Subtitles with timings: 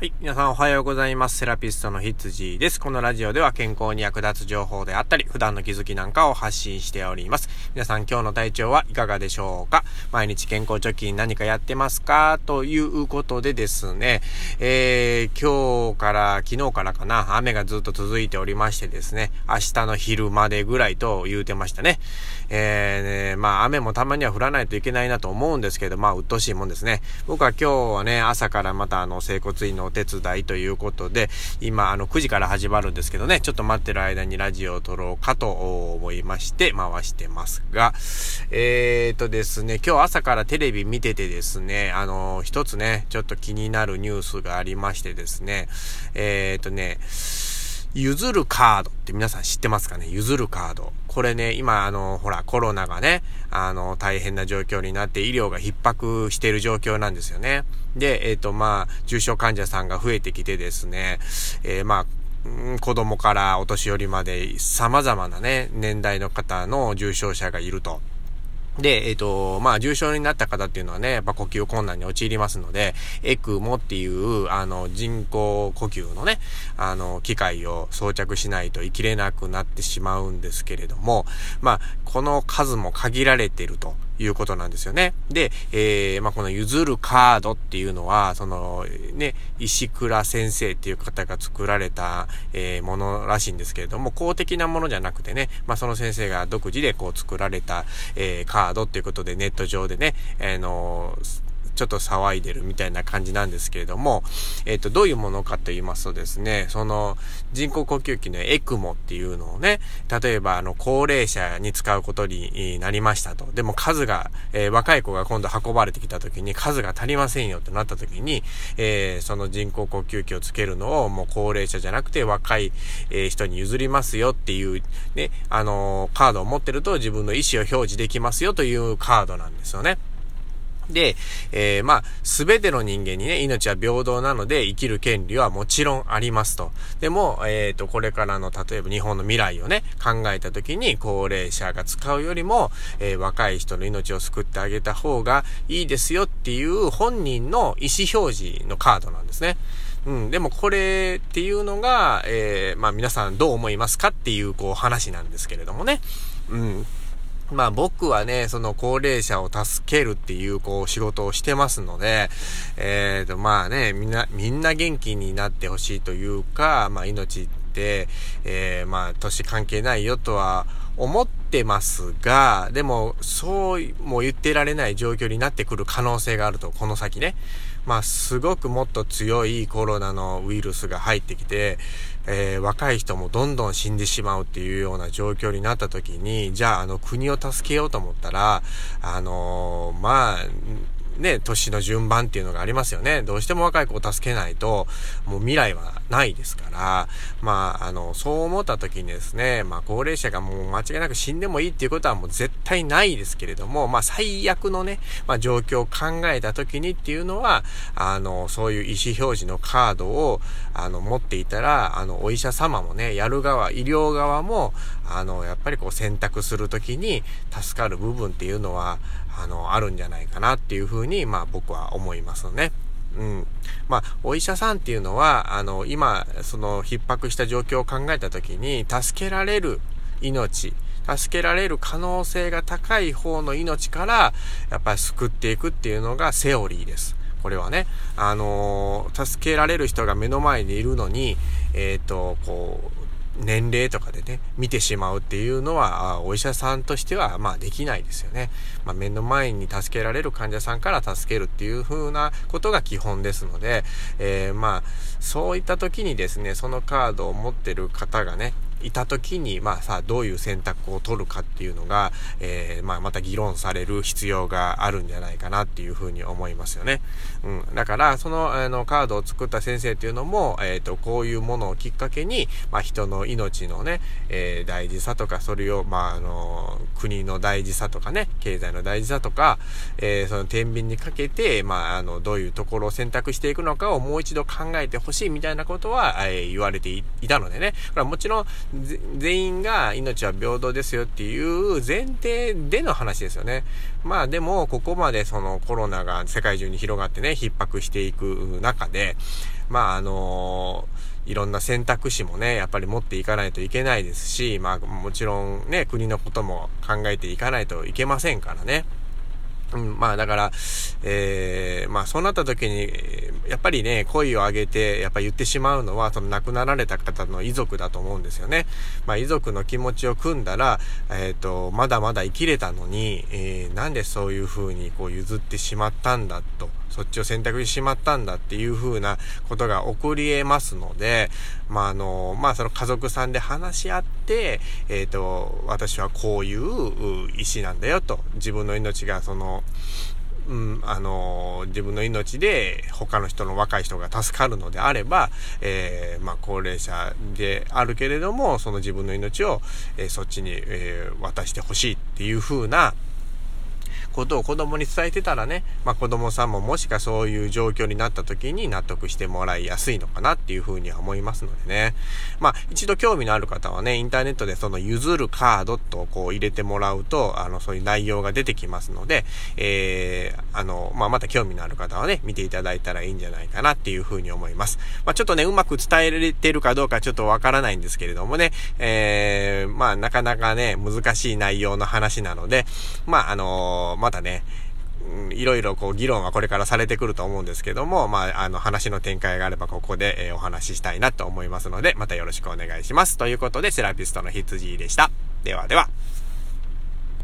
[0.00, 0.14] はい。
[0.18, 1.36] 皆さんおはようございます。
[1.36, 2.80] セラピストのひつじです。
[2.80, 7.50] このラジオでは健康に役立つ情報であったり、普段の気づきなんかを発信しております。
[7.74, 9.84] 皆さん今日の体調はいかがでしょうか？
[10.10, 12.40] 毎日健康貯金何かやってますか？
[12.46, 14.22] ということでですね、
[14.58, 22.00] えー、今日から、昨日からかな、雨がずっと続いておりましてですね、明日の昼までぐらいと言うてましたね。
[22.48, 27.02] えー、ね、まあ雨もたまには降らないといけないなと思うんですけど、まあ鬱陶しいもんですね。
[27.26, 31.28] 僕は今日はね、朝からまたあの、整骨院のお手伝いということで、
[31.60, 37.92] 今、あの、9時から始まるんですけどね、ちょっと待ってる間にラジオを撮ろうかと思いまして回してますが、
[38.50, 45.68] えーとですね、今日朝からテレビ見ててですね、あの、一つね、ちょっと気になるニュースがありましてですね、
[46.14, 46.98] えーとね、
[47.94, 50.08] 譲るカードって皆さん知ってますかね？
[50.08, 50.92] 譲るカード。
[51.08, 57.64] これね、今、あの、ほら、コロナがね、あの、大変な状況になって医療が逼迫している状況なんですよね。
[57.96, 61.18] で、えっ、ー、と、まあ、重症患者さんが増えてきてですね、
[61.64, 68.00] えー、まあ、子供からお年寄りまで様々なね、年代の方の重症者がいると。
[68.78, 76.38] で、えっ、ー、と、まあ、重症になった方っていうのはね、やっぱ呼吸困難に陥りますので、エクモっていう、あの、人工呼吸のね、
[76.76, 81.26] あの、機械を装着しないと生きれなくなってしまうんですけれども、
[81.60, 83.94] まあ、この数も限られてると。
[84.20, 85.14] いうことなんですよね。
[85.30, 101.18] で、えー、まあ、この譲るカードっていうのは、その、ね、石倉先生っていう方が作られた、えー、ものらしいんですけれども、公的なものじゃなくてね、まあ、その先生が独自でこう作られた、えー、カードっていうことでネット上でね、あ、えー、の
[101.80, 104.22] ちょっと騒いでるみたいな感じなんですけれども、
[104.66, 107.16] えっ、ー、と、どういうものかと言いますとですね、その
[107.54, 109.80] 人工呼吸器のエクモっていうのをね、
[110.22, 113.48] 例えばあの、高齢者に使うことになりましたと。
[113.54, 118.42] でも数が、えー、若い子が今度運ばれてきた時に数が足りませんよってなった時に、
[118.76, 122.72] えー、その人工呼吸器をつけるのをもう高齢者じゃなくて若い、
[123.08, 124.82] え、人に譲りますよっていう、
[125.14, 129.96] ね、あのカードを持ってると自分の意思を表示できますよというカードなんですよね。
[130.92, 131.16] で、
[131.52, 136.72] えー、まあ、すべての人間にね、命は平等なので生きる権利はもちろんありますと。
[137.00, 149.56] でも、えっ、ー、と、これからの、例えば日本の未来をね、考えた時に、高齢者が使うよりも、えー、若い人の命を救ってあげた方がいいですよっていう本人の意思表示のカードなんですね。
[150.06, 156.00] うん、でもこれっていうのが、えー、まあ皆さんどう思いますかっていう、こう話なんですけれどもね。
[156.48, 156.86] うん。
[157.52, 162.28] まあ僕はね、その高齢者を助けるっていうこう仕事をしてますので、
[162.76, 168.08] えっ、ー、とまあね、みんな、みんな元気になってほしいというか、まあ命って、
[168.44, 170.66] えー、まあ年関係ないよとは
[170.96, 177.34] 思っててますが、でもそうも言ってられない状況になってくる可能性があると、この先ね。
[177.86, 181.78] まあすごくもっと強いコロナのウイルスが入ってきて、
[182.26, 188.62] えー、若い人もどんどん死んでしまうっていうような状況になった時に、じゃああの国を助けようと思ったら、
[189.02, 190.38] あのー、まあ、
[191.18, 193.22] ね、年の順番っていうのがありますよね。
[193.22, 194.86] どうしても若い子を助けないと、
[195.26, 197.08] もう未来はないですから、
[197.42, 210.40] まあ、あの、そう思った時にですね、まあ、高齢者がもう間違いなく死んでもいいっていうことはもう絶対ないですけれども、まあ、最悪のね、まあ、状況を考えた時にっていうのは、あの、そういう意思表示のカードを、
[210.74, 214.72] あの、持っていたら、あの、お医者様もね、やる側、医療側も、
[215.08, 218.98] あの、やっぱりこう選択するときに助かる部分っていうのは、
[219.38, 222.72] あの、あるんじゃないかなっていうふうに、まあ僕は思いますね。
[223.18, 223.46] うん。
[223.88, 229.80] まあ、お医者さんっていうのは、あの、今、その、逼迫した状況を考えたときに、助けられる
[230.20, 230.72] 命、
[231.16, 234.32] 助けられる可能性が高い方の命から、
[234.70, 237.16] やっぱり救っていくっていうのがセオリーです。
[237.42, 237.86] これはね、
[238.16, 241.36] あのー、助けられる人が目の前にいるのに、
[241.72, 243.00] えっ、ー、と、こう、
[243.40, 248.50] 年齢とかでね、見てしまうっていうのは、お医者さんとしては、まあできないですよね。
[248.84, 253.84] まあ目の前に助けられる患者さんから助けるっていう風なことが基本ですので、
[254.18, 254.82] えー、まあ、
[255.20, 267.00] そういった時にですね、そのカードを持ってる方がね、いた時に、まあさ、どういう選択を取るかっていうのが、えー、まあまた議論される必要があるんじゃないかなっていうふうに思いますよね。
[267.44, 267.74] うん。
[267.74, 279.58] だから、その、あの、カードを作った先生っていうのも、えっ、ー、と、こういうものをきっかけに、まあ人の命のね、えー、大事さとか、それを、まああの、国の大事さとかね、経済の大事さとか、
[279.98, 287.72] えー、その天秤にかけて、まああの、どういうところを選択していくのかをもう一度考えてほしいみたいなことは、えー、言われていたのでね。
[287.90, 288.46] これはもちろん、
[289.18, 293.64] 全員が命は平等ですよっていう前提での話ですよね。
[294.04, 299.16] まあでも、ここまでそのコロナが世界中に広がってね、逼迫していく中で、
[299.68, 300.88] まあ、あの
[301.26, 308.84] いろんな選択肢もね、やっぱり持っていかないといけないですし、まあ、もちろんね、国のことも考えていかないといけませんからね。
[309.72, 310.50] うん、まあだから、
[311.02, 312.90] えー、まあそうなった時に、
[313.50, 318.64] やっぱりね、声を上げて、やっぱ言ってしまうのは、その亡くなられた方の遺族だと思うんですよね。
[319.06, 320.78] まあ遺族の気持ちを組んだら、
[321.10, 326.70] えっ、ー、と、まだまだ生きれたのに、えー、なんでそういう風にこう譲ってしまったんだと。
[326.90, 329.16] そっちを選択してしまったんだっていう風な
[329.48, 331.30] ことが起こり得ますので、
[331.68, 339.62] まあ、あの、まあ、その家族さんで話し合って、えっ、ー、と、私はこういう意思なんだよと、自分の命がその、
[340.50, 345.30] うん、あの、自分の命で他の人の若い人が助かるのであれば、
[345.60, 349.62] えー、まあ、高齢者であるけれども、その自分の命を、
[349.96, 352.94] えー、そっちに、えー、渡してほしいっていう風な、
[354.20, 361.94] ことを子供に伝えてたらね、まあ子供さんももしかそういう状況になった時に納得してもらいやすいのかなっていうふうには思いますのでね。
[362.38, 369.24] まあ一度興味のある方はね、インターネットでその譲るカードとこう入れてもらうと、あのそういう内容が出てきますので、
[369.56, 374.78] えー、あの、まあまた興味のある方はね、見ていただいたらいいんじゃないかなっていうふうに思います。
[375.06, 382.66] まあちょっとね、うまく伝えられてるかどうかちょっとわからないんですけれどもね、えー、まあなかなかね、難しい内容の話なので、
[383.06, 384.42] まああのまたね、
[385.30, 393.16] いろいろこう議論はこれからされてくると思うんですけども、まあ、あの話の展開があればここで、え、お話ししたいなと思いますので、またよろしくお願いします。
[393.16, 395.10] ということで、セラピストの羊でした。
[395.44, 395.88] ではでは。